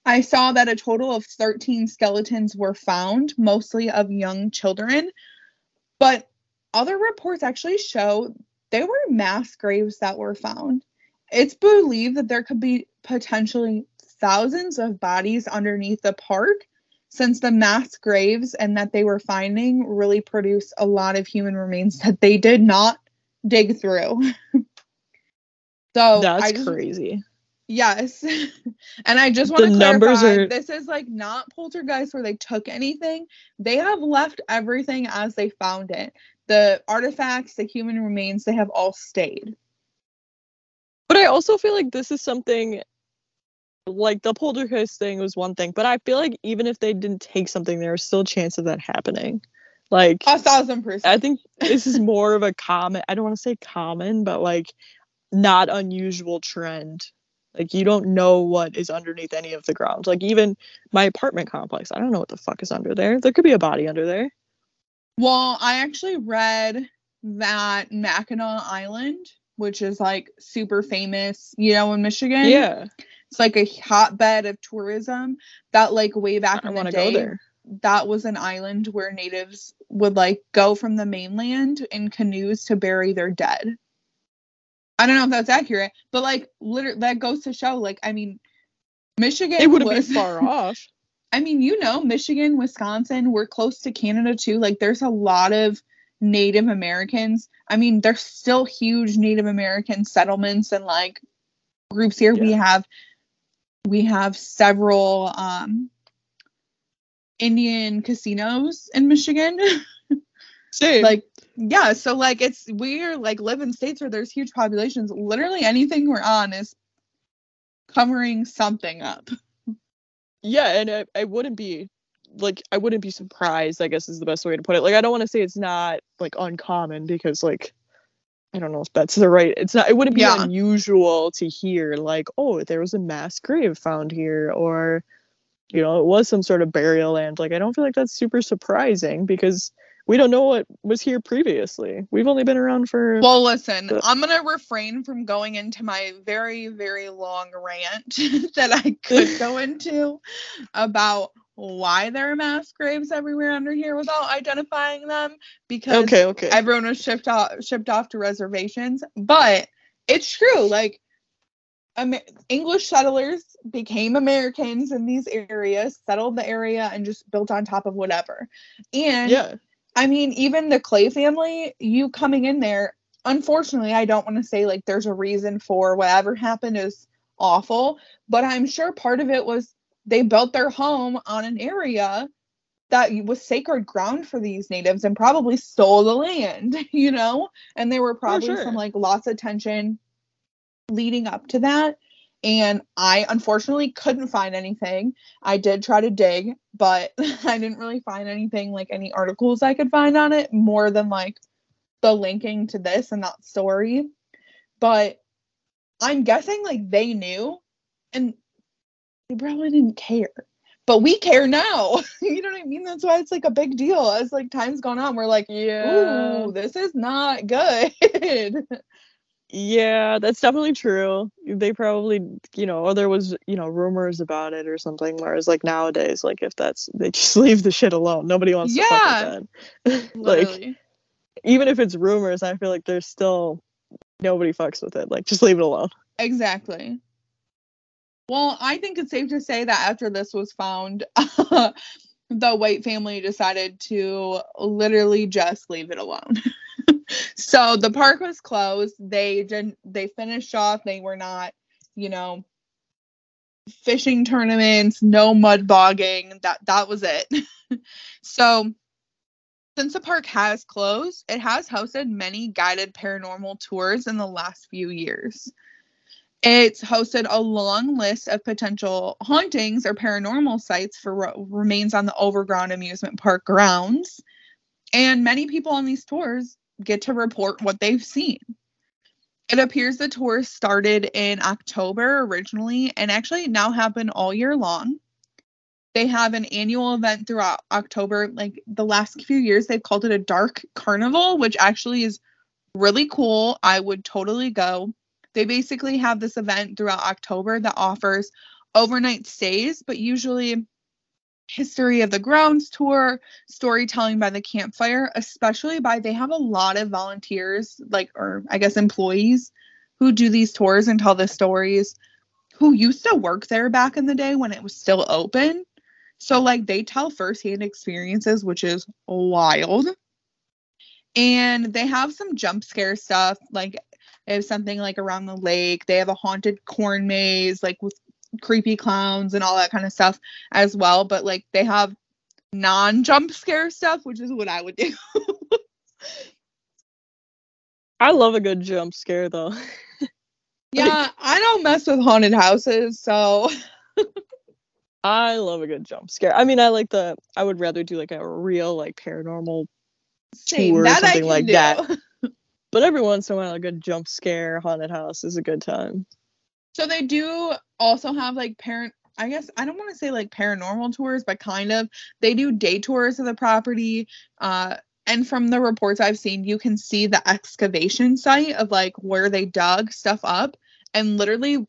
[0.07, 5.11] I saw that a total of 13 skeletons were found, mostly of young children,
[5.99, 6.29] but
[6.75, 8.35] other reports actually show
[8.71, 10.85] there were mass graves that were found.
[11.33, 13.87] It's believed that there could be potentially
[14.21, 16.67] thousands of bodies underneath the park
[17.09, 21.57] since the mass graves and that they were finding really produce a lot of human
[21.57, 22.99] remains that they did not
[23.47, 24.21] dig through.
[25.95, 27.23] so That's just, crazy.
[27.69, 28.23] Yes.
[29.07, 32.23] and I just want The to numbers clarify are- this is like not poltergeist where
[32.23, 33.27] they took anything.
[33.59, 36.13] They have left everything as they found it.
[36.47, 39.57] The artifacts, the human remains, they have all stayed.
[41.09, 42.83] But I also feel like this is something
[43.87, 47.21] like the poltergeist thing was one thing, but I feel like even if they didn't
[47.23, 49.43] take something, there was still a chance of that happening.
[49.91, 51.07] Like A thousand percent.
[51.07, 54.41] I think this is more of a common I don't want to say common, but
[54.41, 54.73] like
[55.33, 57.07] not unusual trend.
[57.57, 60.07] Like you don't know what is underneath any of the ground.
[60.07, 60.57] Like even
[60.93, 63.21] my apartment complex, I don't know what the fuck is under there.
[63.21, 64.31] There could be a body under there.
[65.19, 66.89] Well, I actually read
[67.23, 72.49] that Mackinac Island, which is like super famous, you know, in Michigan.
[72.49, 72.87] Yeah.
[73.31, 75.37] It's like a hotbed of tourism.
[75.73, 77.41] That like way back I in the day, go there.
[77.83, 82.77] that was an island where natives would like go from the mainland in canoes to
[82.77, 83.77] bury their dead.
[84.99, 88.13] I don't know if that's accurate, but like literally that goes to show like I
[88.13, 88.39] mean
[89.19, 90.79] Michigan It wouldn't was be far off.
[91.33, 94.61] I mean, you know, Michigan, Wisconsin, we're close to Canada too.
[94.61, 95.83] Like there's a lot of
[96.21, 97.49] Native Americans.
[97.69, 101.21] I mean, there's still huge Native American settlements and like
[101.91, 102.35] groups here.
[102.35, 102.87] We have
[103.87, 105.91] we have several um
[107.39, 109.59] Indian casinos in Michigan.
[110.73, 111.03] Same.
[111.03, 111.25] like
[111.57, 115.11] yeah, so like it's we're like live in states where there's huge populations.
[115.11, 116.75] Literally anything we're on is
[117.89, 119.29] covering something up.
[120.43, 121.89] yeah and I, I wouldn't be
[122.39, 124.95] like i wouldn't be surprised i guess is the best way to put it like
[124.95, 127.73] i don't want to say it's not like uncommon because like
[128.53, 130.43] i don't know if that's the right it's not it wouldn't be Yeah.
[130.43, 135.05] unusual to hear like oh there was a mass grave found here or
[135.73, 138.13] you know it was some sort of burial land like i don't feel like that's
[138.13, 139.73] super surprising because
[140.07, 144.05] we don't know what was here previously we've only been around for Well, listen, But-
[144.05, 148.15] I'm gonna refrain from going into my very, very long rant
[148.57, 150.21] that I could go into
[150.75, 155.37] about why there are mass graves everywhere under here without identifying them
[155.69, 156.49] because Okay, okay.
[156.49, 159.05] everyone was shipped off shipped off to reservations.
[159.17, 159.69] But
[160.09, 161.01] it's true, like
[161.97, 167.65] Amer- English settlers became Americans in these areas, settled the area, and just built on
[167.65, 168.49] top of whatever.
[168.93, 169.55] And yeah.
[169.97, 174.43] I mean, even the Clay family, you coming in there, unfortunately, I don't want to
[174.43, 177.07] say like there's a reason for whatever happened is
[177.39, 179.75] awful, but I'm sure part of it was
[180.07, 182.29] they built their home on an area
[182.91, 187.49] that was sacred ground for these natives and probably stole the land, you know?
[187.77, 188.63] And there were probably sure.
[188.63, 189.99] some like lots of tension
[190.91, 191.99] leading up to that.
[192.45, 195.15] And I unfortunately couldn't find anything.
[195.43, 197.13] I did try to dig, but
[197.45, 201.09] I didn't really find anything like any articles I could find on it more than
[201.09, 201.41] like
[202.03, 204.05] the linking to this and that story.
[204.79, 205.21] But
[206.03, 207.59] I'm guessing like they knew
[208.13, 208.35] and
[209.31, 210.29] they probably didn't care.
[210.87, 211.97] But we care now.
[212.21, 212.85] you know what I mean?
[212.85, 214.11] That's why it's like a big deal.
[214.11, 216.45] As like time's gone on, we're like, Yeah.
[216.47, 217.91] ooh, this is not good.
[219.57, 221.31] Yeah, that's definitely true.
[221.47, 222.19] They probably,
[222.57, 225.17] you know, or there was, you know, rumors about it or something.
[225.17, 228.27] Whereas, like nowadays, like if that's, they just leave the shit alone.
[228.27, 229.47] Nobody wants to fuck
[229.85, 230.11] with that.
[230.17, 230.77] like,
[231.45, 233.63] even if it's rumors, I feel like there's still
[234.19, 235.09] nobody fucks with it.
[235.09, 235.91] Like, just leave it alone.
[236.19, 236.99] Exactly.
[238.29, 241.75] Well, I think it's safe to say that after this was found, the
[242.31, 246.43] White family decided to literally just leave it alone.
[247.37, 248.95] So the park was closed.
[248.99, 250.85] They didn't they finished off.
[250.85, 251.53] They were not,
[251.95, 252.45] you know,
[253.83, 256.39] fishing tournaments, no mud bogging.
[256.43, 257.27] That that was it.
[258.23, 258.73] so
[259.77, 264.69] since the park has closed, it has hosted many guided paranormal tours in the last
[264.71, 265.51] few years.
[266.43, 272.07] It's hosted a long list of potential hauntings or paranormal sites for what remains on
[272.07, 274.21] the overground amusement park grounds.
[274.93, 278.39] And many people on these tours get to report what they've seen.
[279.51, 284.99] It appears the tour started in October originally and actually now happen all year long.
[285.95, 288.29] They have an annual event throughout October.
[288.29, 292.19] Like the last few years, they've called it a dark carnival, which actually is
[292.75, 293.59] really cool.
[293.63, 294.93] I would totally go.
[295.35, 298.31] They basically have this event throughout October that offers
[298.75, 300.67] overnight stays, but usually
[301.49, 306.77] history of the grounds tour, storytelling by the campfire, especially by they have a lot
[306.77, 309.53] of volunteers, like or I guess employees
[309.99, 311.95] who do these tours and tell the stories
[312.57, 315.65] who used to work there back in the day when it was still open.
[316.19, 319.87] So like they tell firsthand experiences, which is wild.
[321.17, 323.77] And they have some jump scare stuff, like
[324.27, 325.87] they have something like around the lake.
[325.87, 327.95] They have a haunted corn maze, like with
[328.41, 330.19] creepy clowns and all that kind of stuff
[330.53, 331.05] as well.
[331.05, 331.95] But like they have
[332.53, 334.93] non jump scare stuff, which is what I would do.
[338.01, 339.53] I love a good jump scare though.
[340.73, 343.49] yeah, I don't mess with haunted houses, so
[345.05, 346.35] I love a good jump scare.
[346.35, 347.17] I mean, I like the.
[347.37, 349.67] I would rather do like a real like paranormal
[350.35, 350.75] same.
[350.75, 351.53] tour or something like do.
[351.53, 351.99] that.
[352.73, 355.63] But every once in a while, a good jump scare haunted house is a good
[355.63, 356.07] time.
[356.75, 360.31] So they do also have like parent I guess I don't want to say like
[360.31, 361.89] paranormal tours, but kind of.
[362.21, 364.09] They do day tours of the property.
[364.39, 368.95] Uh and from the reports I've seen, you can see the excavation site of like
[368.99, 370.57] where they dug stuff up
[370.95, 371.67] and literally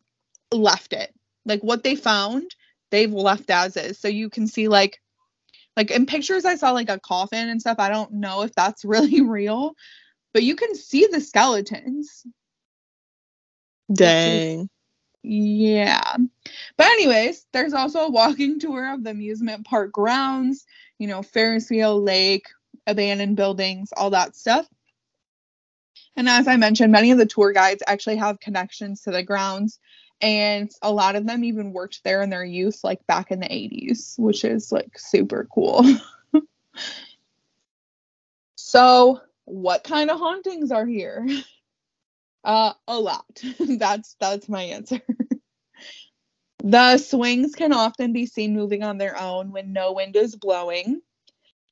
[0.52, 1.14] left it.
[1.46, 2.56] Like what they found,
[2.92, 4.00] they've left as is.
[4.00, 5.00] So you can see like
[5.78, 7.78] like in pictures I saw like a coffin and stuff.
[7.80, 9.76] I don't know if that's really real,
[10.34, 12.26] but you can see the skeletons.
[13.94, 14.70] Dang.
[15.28, 16.18] Yeah.
[16.78, 20.66] But anyways, there's also a walking tour of the amusement park grounds,
[21.00, 22.46] you know, Ferris wheel, lake,
[22.86, 24.68] abandoned buildings, all that stuff.
[26.16, 29.80] And as I mentioned, many of the tour guides actually have connections to the grounds
[30.22, 33.48] and a lot of them even worked there in their youth like back in the
[33.48, 35.84] 80s, which is like super cool.
[38.56, 41.28] so, what kind of hauntings are here?
[42.46, 43.26] Uh, a lot.
[43.60, 45.02] that's that's my answer.
[46.64, 51.02] the swings can often be seen moving on their own when no wind is blowing.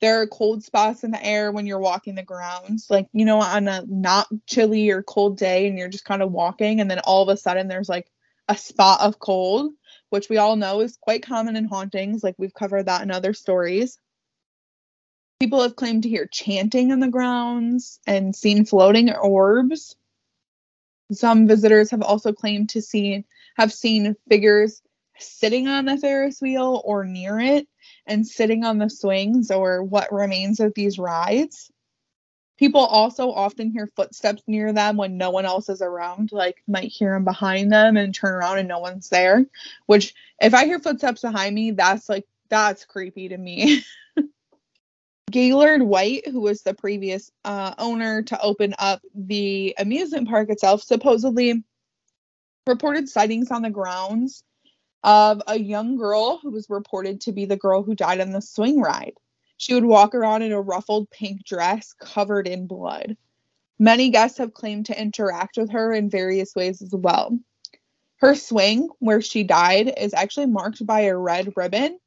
[0.02, 3.40] There are cold spots in the air when you're walking the grounds, like you know,
[3.40, 7.00] on a not chilly or cold day, and you're just kind of walking, and then
[7.00, 8.10] all of a sudden there's like
[8.50, 9.74] a spot of cold,
[10.10, 12.24] which we all know is quite common in hauntings.
[12.24, 14.00] Like we've covered that in other stories.
[15.40, 19.96] People have claimed to hear chanting in the grounds and seen floating orbs.
[21.14, 24.82] Some visitors have also claimed to see have seen figures
[25.20, 27.68] sitting on the Ferris wheel or near it,
[28.08, 31.72] and sitting on the swings or what remains of these rides.
[32.58, 36.92] People also often hear footsteps near them when no one else is around, like might
[36.92, 39.46] hear them behind them and turn around and no one's there.
[39.88, 43.84] Which, if I hear footsteps behind me, that's like, that's creepy to me.
[45.34, 50.84] Gaylord White, who was the previous uh, owner to open up the amusement park itself,
[50.84, 51.64] supposedly
[52.68, 54.44] reported sightings on the grounds
[55.04, 58.44] of a young girl who was reported to be the girl who died on the
[58.44, 59.16] swing ride.
[59.58, 63.18] She would walk around in a ruffled pink dress covered in blood.
[63.80, 67.40] Many guests have claimed to interact with her in various ways as well.
[68.18, 71.98] Her swing, where she died, is actually marked by a red ribbon,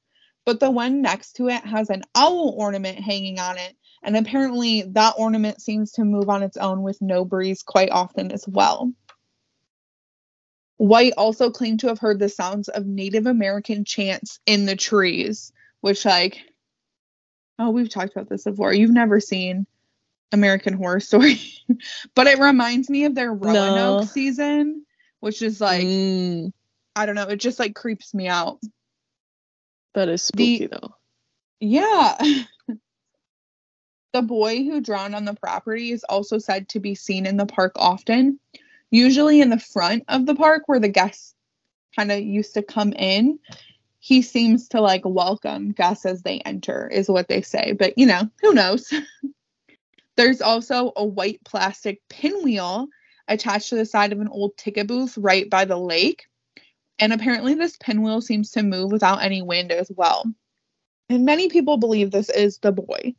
[0.46, 4.82] but the one next to it has an owl ornament hanging on it, and apparently
[4.92, 8.92] that ornament seems to move on its own with no breeze quite often as well.
[10.78, 15.52] White also claimed to have heard the sounds of Native American chants in the trees,
[15.80, 16.38] which, like,
[17.58, 18.72] oh, we've talked about this before.
[18.72, 19.66] You've never seen
[20.32, 21.40] American Horror Story,
[22.14, 24.06] but it reminds me of their Roanoke No.
[24.06, 24.84] season,
[25.20, 26.52] which is like, Mm,
[26.94, 28.60] I don't know, it just like creeps me out.
[29.96, 30.94] That is spooky though.
[31.58, 32.16] Yeah.
[34.12, 37.46] the boy who drowned on the property is also said to be seen in the
[37.46, 38.38] park often,
[38.90, 41.34] usually in the front of the park where the guests
[41.96, 43.38] kind of used to come in.
[43.98, 47.72] He seems to like welcome guests as they enter, is what they say.
[47.72, 48.92] But you know, who knows?
[50.16, 52.88] There's also a white plastic pinwheel
[53.28, 56.26] attached to the side of an old ticket booth right by the lake.
[56.98, 60.24] And apparently, this pinwheel seems to move without any wind as well.
[61.08, 63.14] And many people believe this is the boy.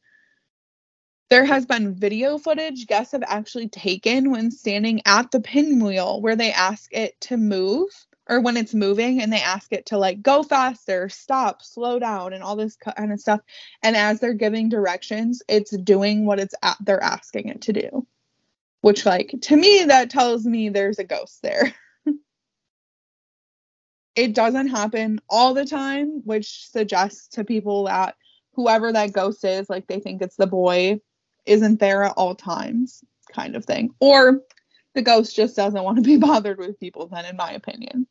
[1.29, 6.35] There has been video footage guests have actually taken when standing at the pinwheel where
[6.35, 7.89] they ask it to move
[8.29, 12.33] or when it's moving and they ask it to like go faster, stop, slow down,
[12.33, 13.41] and all this kind of stuff.
[13.83, 18.07] And as they're giving directions, it's doing what it's at, they're asking it to do.
[18.81, 21.73] Which, like, to me, that tells me there's a ghost there.
[24.17, 28.15] it doesn't happen all the time, which suggests to people that
[28.53, 30.99] whoever that ghost is, like they think it's the boy,
[31.45, 33.93] isn't there at all times, kind of thing.
[33.99, 34.41] Or
[34.95, 38.07] the ghost just doesn't want to be bothered with people, then, in my opinion.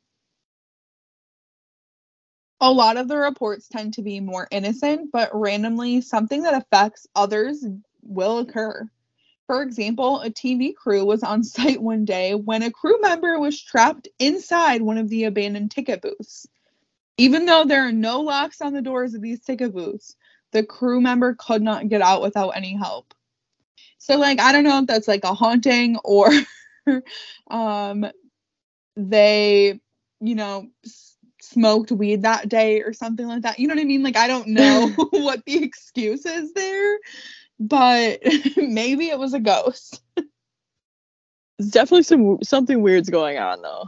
[2.61, 7.09] A lot of the reports tend to be more innocent, but randomly, something that affects
[7.17, 7.67] others
[8.03, 8.89] will occur.
[9.47, 13.61] For example, a TV crew was on site one day when a crew member was
[13.61, 16.47] trapped inside one of the abandoned ticket booths.
[17.19, 20.17] Even though there are no locks on the doors of these ticket booths,
[20.53, 23.15] the crew member could not get out without any help.
[23.99, 26.31] So, like, I don't know if that's like a haunting or
[27.51, 28.07] um,
[28.97, 29.81] they,
[30.21, 33.59] you know, s- smoked weed that day or something like that.
[33.59, 34.03] You know what I mean?
[34.03, 36.99] Like, I don't know what the excuse is there,
[37.59, 38.21] but
[38.57, 40.03] maybe it was a ghost.
[41.59, 43.87] It's definitely some something weird's going on though.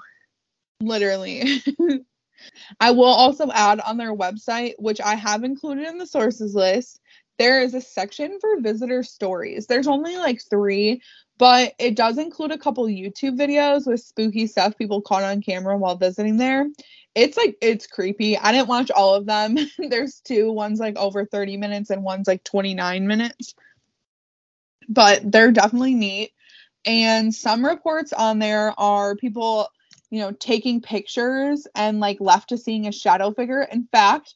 [0.81, 1.63] Literally.
[2.81, 7.01] I will also add on their website, which I have included in the sources list,
[7.39, 9.67] there is a section for visitor stories.
[9.67, 11.03] There's only like three,
[11.39, 15.79] but it does include a couple YouTube videos with spooky stuff people caught on camera
[15.79, 16.67] while visiting there.
[17.15, 18.37] It's like it's creepy.
[18.37, 19.57] I didn't watch all of them.
[19.79, 23.55] There's two, one's like over 30 minutes and one's like 29 minutes.
[24.89, 26.33] But they're definitely neat.
[26.85, 29.69] And some reports on there are people,
[30.11, 33.63] you know, taking pictures and like left to seeing a shadow figure.
[33.63, 34.35] In fact,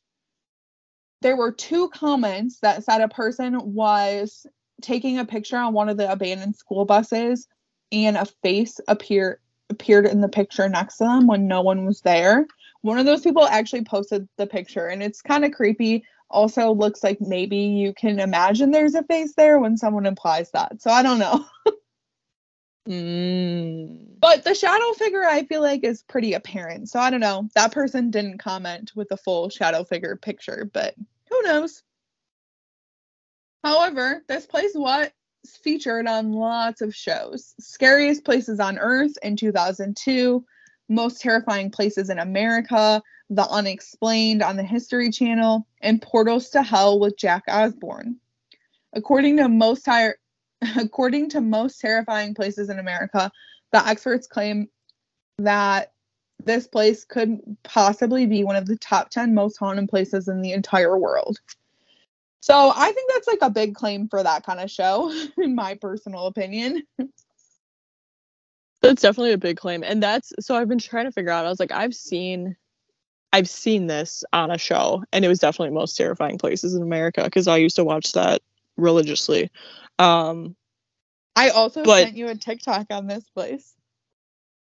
[1.21, 4.47] there were two comments that said a person was
[4.83, 7.47] taking a picture on one of the abandoned school buses
[7.91, 9.41] and a face appear
[9.71, 12.47] appeared in the picture next to them when no one was there.
[12.83, 16.05] One of those people actually posted the picture and it's kind of creepy.
[16.31, 20.83] Also looks like maybe you can imagine there's a face there when someone implies that.
[20.83, 21.45] So I don't know.
[22.89, 24.19] Mm.
[24.19, 26.89] But the shadow figure I feel like is pretty apparent.
[26.89, 27.49] So I don't know.
[27.55, 30.95] That person didn't comment with the full shadow figure picture, but
[31.31, 31.83] who knows?
[33.65, 35.09] However, this place was
[35.47, 37.55] featured on lots of shows.
[37.61, 40.45] Scariest Places on Earth in 2002,
[40.89, 46.99] Most Terrifying Places in America, The Unexplained on the History Channel, and Portals to Hell
[46.99, 48.17] with Jack Osbourne.
[48.93, 49.89] According to most
[50.77, 53.31] according to most terrifying places in America,
[53.73, 54.69] the experts claim
[55.39, 55.93] that
[56.45, 60.53] this place could possibly be one of the top 10 most haunted places in the
[60.53, 61.39] entire world.
[62.43, 65.77] So I think that's like a big claim for that kind of show, in my
[65.77, 66.83] personal opinion.
[68.83, 69.85] That's definitely a big claim.
[69.85, 71.47] And that's so I've been trying to figure out.
[71.47, 72.57] I was like, I've seen
[73.33, 77.23] I've seen this on a show, and it was definitely most terrifying places in America
[77.23, 78.43] because I used to watch that
[78.77, 79.49] religiously.
[80.01, 80.57] Um,
[81.37, 83.73] I also But- sent you a TikTok on this place.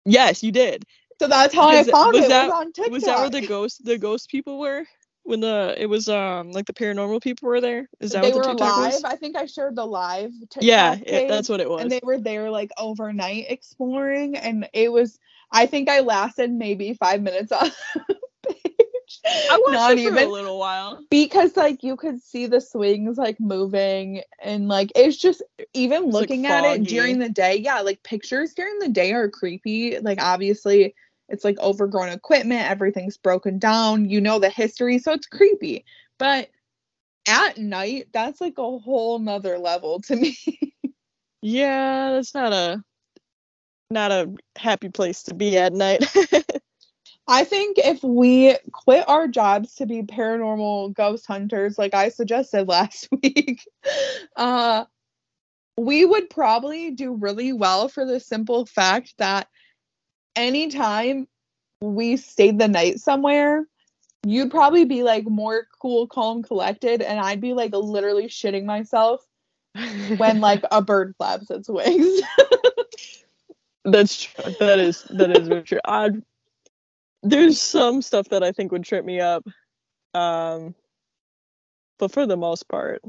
[0.05, 0.85] yes, you did.
[1.19, 2.29] So that's how I Is it- found was it.
[2.29, 2.93] that- was on TikTok.
[2.93, 4.85] Was that where the ghost the ghost people were
[5.25, 7.89] when the it was um like the paranormal people were there?
[8.01, 8.93] Is that they what were the TikTok live.
[8.95, 9.05] was?
[9.05, 11.83] I think I shared the live TikTok Yeah, it, that's what it was.
[11.83, 15.19] and they were there like overnight exploring, and it was.
[15.53, 17.71] I think I lasted maybe five minutes on
[18.49, 19.21] page.
[19.51, 21.05] I watched Not it for even a little while.
[21.11, 25.43] because like you could see the swings like moving and like it's just
[25.75, 29.13] even It's, like, looking at it during the day yeah like pictures during the day
[29.13, 30.95] are creepy like obviously
[31.31, 35.85] it's like overgrown equipment everything's broken down you know the history so it's creepy
[36.19, 36.51] but
[37.29, 40.37] at night that's like a whole nother level to me
[41.43, 42.83] Yeah, that's not a
[43.91, 46.05] not a happy place to be at night.
[47.27, 52.69] I think if we quit our jobs to be paranormal ghost hunters, like I suggested
[52.69, 53.67] last week,
[54.37, 54.85] uh,
[55.77, 59.49] we would probably do really well for the simple fact that
[60.37, 61.29] anytime
[61.81, 63.67] we stayed the night somewhere,
[64.25, 69.27] you'd probably be like more cool, calm, collected, and I'd be like literally shitting myself
[70.17, 72.21] when like a bird flaps its wings.
[73.85, 74.55] That's true.
[74.61, 75.81] That is that is very true.
[75.87, 76.11] i
[77.23, 79.45] there's some stuff that I think would trip me up,
[80.15, 80.75] um,
[81.99, 83.03] but for the most part,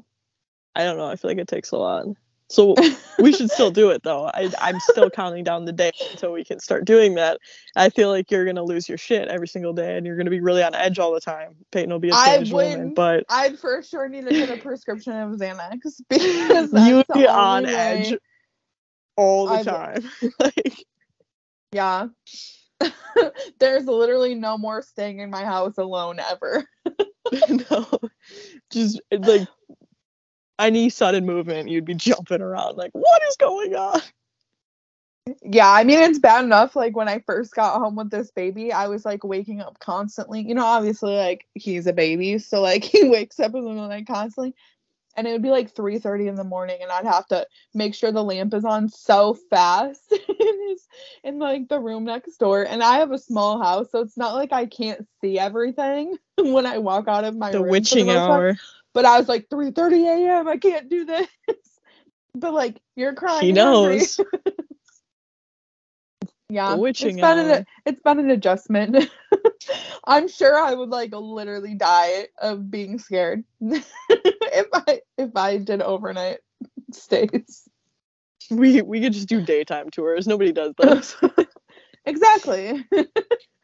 [0.75, 1.05] I don't know.
[1.05, 2.07] I feel like it takes a lot.
[2.51, 2.75] So
[3.17, 4.25] we should still do it though.
[4.33, 7.39] I I'm still counting down the day until we can start doing that.
[7.77, 10.41] I feel like you're gonna lose your shit every single day, and you're gonna be
[10.41, 11.55] really on edge all the time.
[11.71, 14.57] Peyton will be a I Spanish woman, but I'd for sure need to get a
[14.61, 15.79] prescription of Xanax
[16.09, 18.17] because you would be on way- edge
[19.15, 20.11] all the I- time.
[20.39, 20.85] like
[21.71, 22.07] Yeah.
[23.59, 26.65] There's literally no more staying in my house alone ever.
[27.69, 27.87] no,
[28.71, 29.47] just like
[30.61, 34.01] any sudden movement, you'd be jumping around like, what is going on?
[35.43, 36.75] Yeah, I mean it's bad enough.
[36.75, 40.41] Like when I first got home with this baby, I was like waking up constantly.
[40.41, 43.83] You know, obviously like he's a baby, so like he wakes up in the middle
[43.83, 44.55] of the night constantly.
[45.17, 48.11] And it would be like 3:30 in the morning, and I'd have to make sure
[48.11, 50.87] the lamp is on so fast in his
[51.23, 52.63] in like the room next door.
[52.63, 56.65] And I have a small house, so it's not like I can't see everything when
[56.65, 57.65] I walk out of my The room.
[57.65, 58.57] for the witching most part.
[58.93, 60.47] But I was like 3:30 a.m.
[60.47, 61.27] I can't do this.
[62.33, 63.43] But like you're crying.
[63.43, 63.97] He and hungry.
[63.97, 64.19] knows.
[66.49, 69.09] yeah, witching it's been an it's been an adjustment.
[70.05, 75.81] I'm sure I would like literally die of being scared if I if I did
[75.81, 76.39] overnight
[76.93, 77.67] stays.
[78.49, 80.25] We we could just do daytime tours.
[80.25, 81.17] Nobody does those.
[82.05, 82.85] exactly.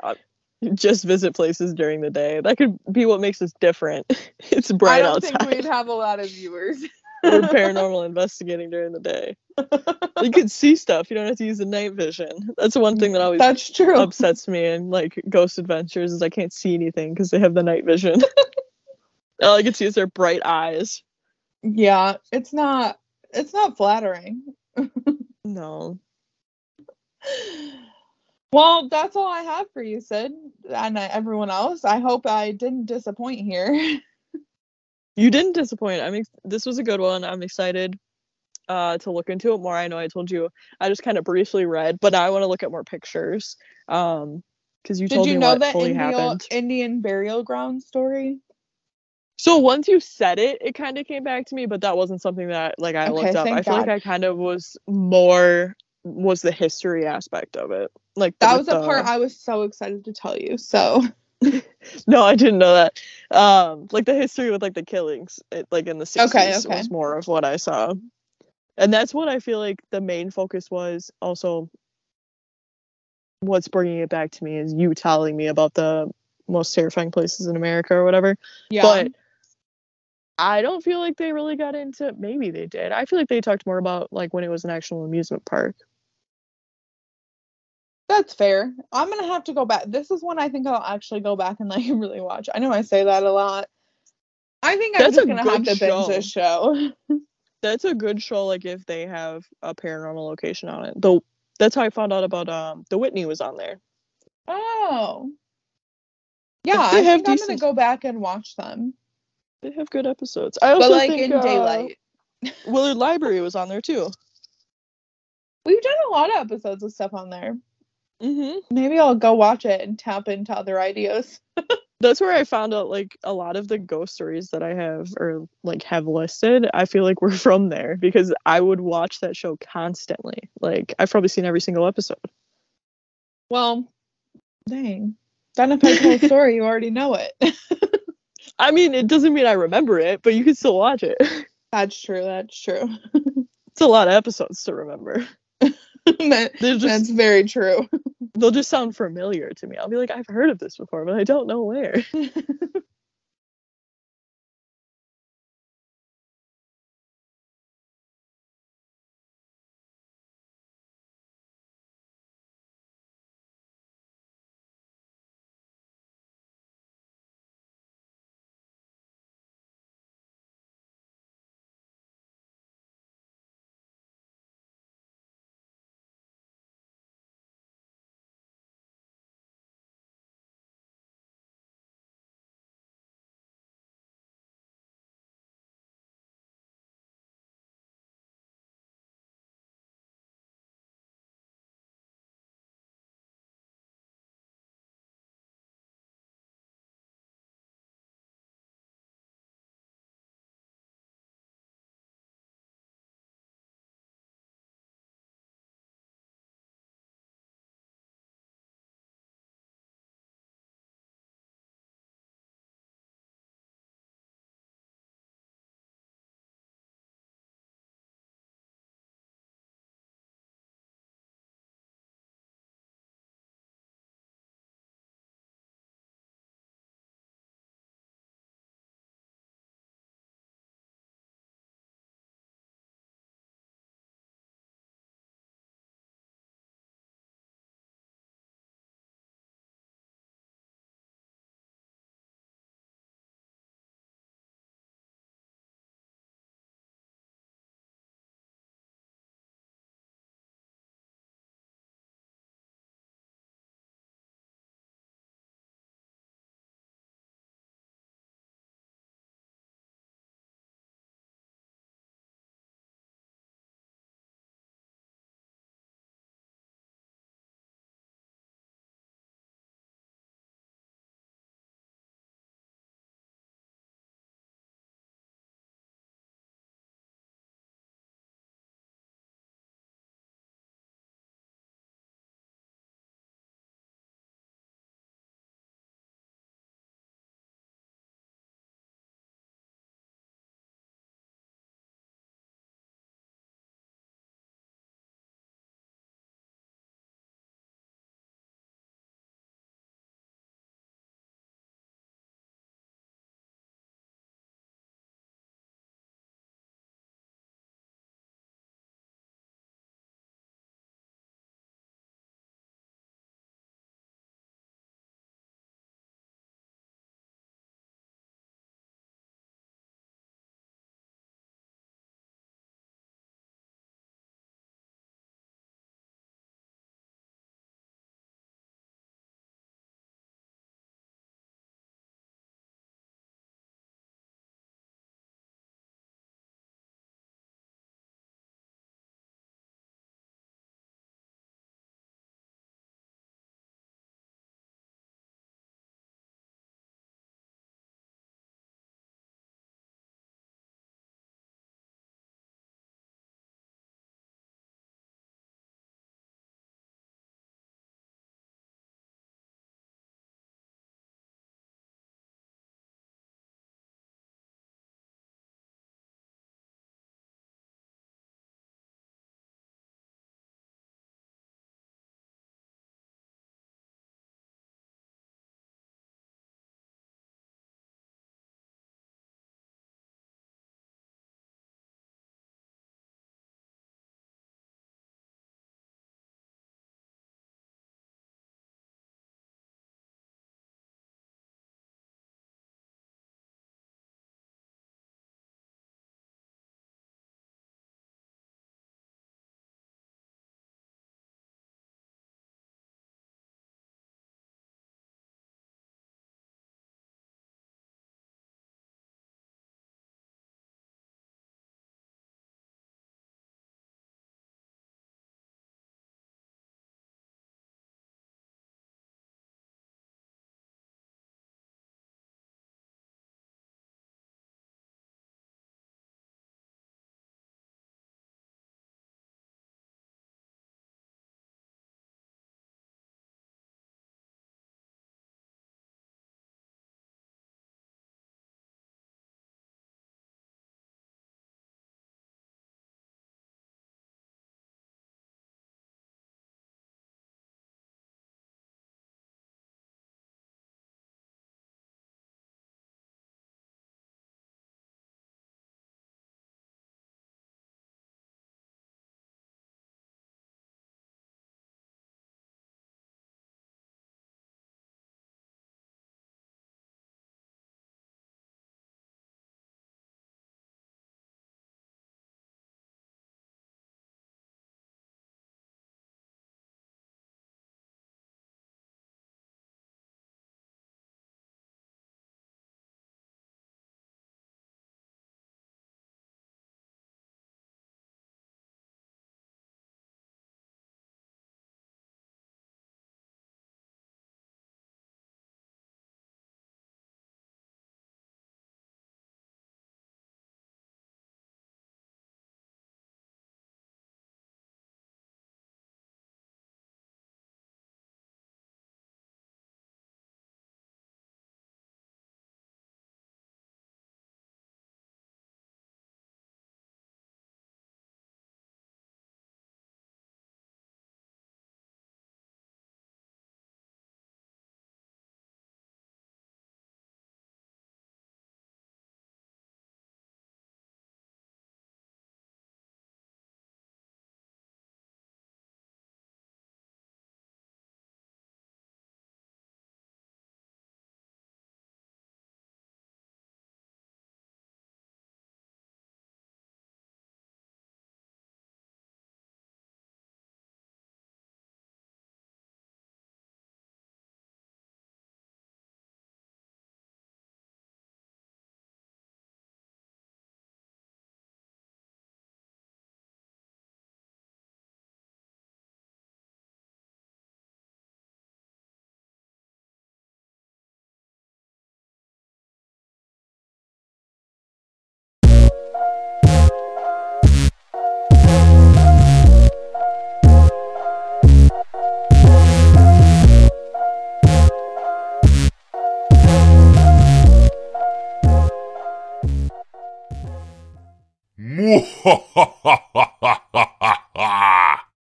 [0.03, 0.15] Uh,
[0.74, 2.41] just visit places during the day.
[2.41, 4.05] That could be what makes us different.
[4.49, 6.78] It's I bright don't think we'd have a lot of viewers.
[7.24, 9.36] We're paranormal investigating during the day.
[10.22, 11.10] You can see stuff.
[11.10, 12.30] You don't have to use the night vision.
[12.58, 13.97] That's the one thing that always That's true.
[13.97, 17.64] upsets me in like Ghost Adventures is I can't see anything because they have the
[17.64, 18.22] night vision.
[19.41, 21.03] All I can see is their bright eyes.
[21.64, 22.99] Yeah, it's not
[23.32, 24.43] it's not flattering.
[25.43, 25.99] No.
[28.51, 30.31] Well, that's all I have for you, Sid,
[30.69, 31.83] and everyone else.
[31.85, 33.99] I hope I didn't disappoint here.
[35.15, 36.01] You didn't disappoint.
[36.01, 37.23] I mean, this was a good one.
[37.23, 37.97] I'm excited
[38.69, 39.75] uh, to look into it more.
[39.75, 42.43] I know I told you I just kind of briefly read, but now I want
[42.43, 43.57] to look at more pictures.
[43.87, 44.43] Um,
[44.83, 46.45] because you Did told you me know what the fully Indian, happened.
[46.51, 48.39] Indian burial ground story?
[49.37, 52.21] So once you said it, it kind of came back to me, but that wasn't
[52.21, 53.51] something that like I Okay, looked up.
[53.51, 55.75] I feel like I kind of was more
[56.16, 57.91] was the history aspect of it.
[58.16, 60.58] Like That was the part I was so excited to tell you.
[60.58, 61.03] So
[62.08, 62.99] No, I didn't know that.
[63.32, 66.78] Um, like the history with like the killings, it, like in the 60s Okay, okay.
[66.78, 67.93] was more of what I saw.
[68.78, 71.12] And that's what I feel like the main focus was.
[71.22, 71.70] Also,
[73.39, 76.10] what's bringing it back to me is you telling me about the
[76.47, 78.36] most terrifying places in America or whatever.
[78.70, 79.12] yeah, But
[80.38, 82.14] I don't feel like they really got into.
[82.18, 82.91] Maybe they did.
[82.91, 85.76] I feel like they talked more about like when it was an actual amusement park.
[88.08, 88.74] That's fair.
[88.91, 89.84] I'm gonna have to go back.
[89.88, 92.49] This is one I think I'll actually go back and like really watch.
[92.53, 93.68] I know I say that a lot.
[94.64, 96.91] I think I'm That's just a gonna have to binge this show.
[97.62, 98.45] That's a good show.
[98.45, 100.93] Like if they have a paranormal location on it.
[100.95, 101.24] Though
[101.60, 103.80] that's how I found out about um the Whitney was on there.
[104.47, 105.32] Oh.
[106.64, 108.93] Yeah, I have think I'm gonna go back and watch them.
[109.62, 110.58] They have good episodes.
[110.62, 111.97] I also But like think in uh, daylight.
[112.68, 114.10] Willard Library was on there too.
[115.66, 117.58] We've done a lot of episodes of stuff on there.
[118.22, 118.74] Mm-hmm.
[118.74, 121.39] Maybe I'll go watch it and tap into other ideas.
[121.99, 125.09] that's where I found out like a lot of the ghost stories that I have
[125.20, 126.68] or like have listed.
[126.74, 130.49] I feel like we're from there because I would watch that show constantly.
[130.61, 132.18] Like I've probably seen every single episode.
[133.49, 133.88] Well,
[134.68, 135.15] dang.
[135.55, 137.34] Then if I tell a story, you already know it.
[138.59, 141.18] I mean, it doesn't mean I remember it, but you can still watch it.
[141.72, 142.24] that's true.
[142.24, 142.89] That's true.
[143.13, 145.28] It's a lot of episodes to remember.
[145.61, 147.88] that, just that's very true.
[148.39, 149.77] They'll just sound familiar to me.
[149.77, 152.03] I'll be like, I've heard of this before, but I don't know where.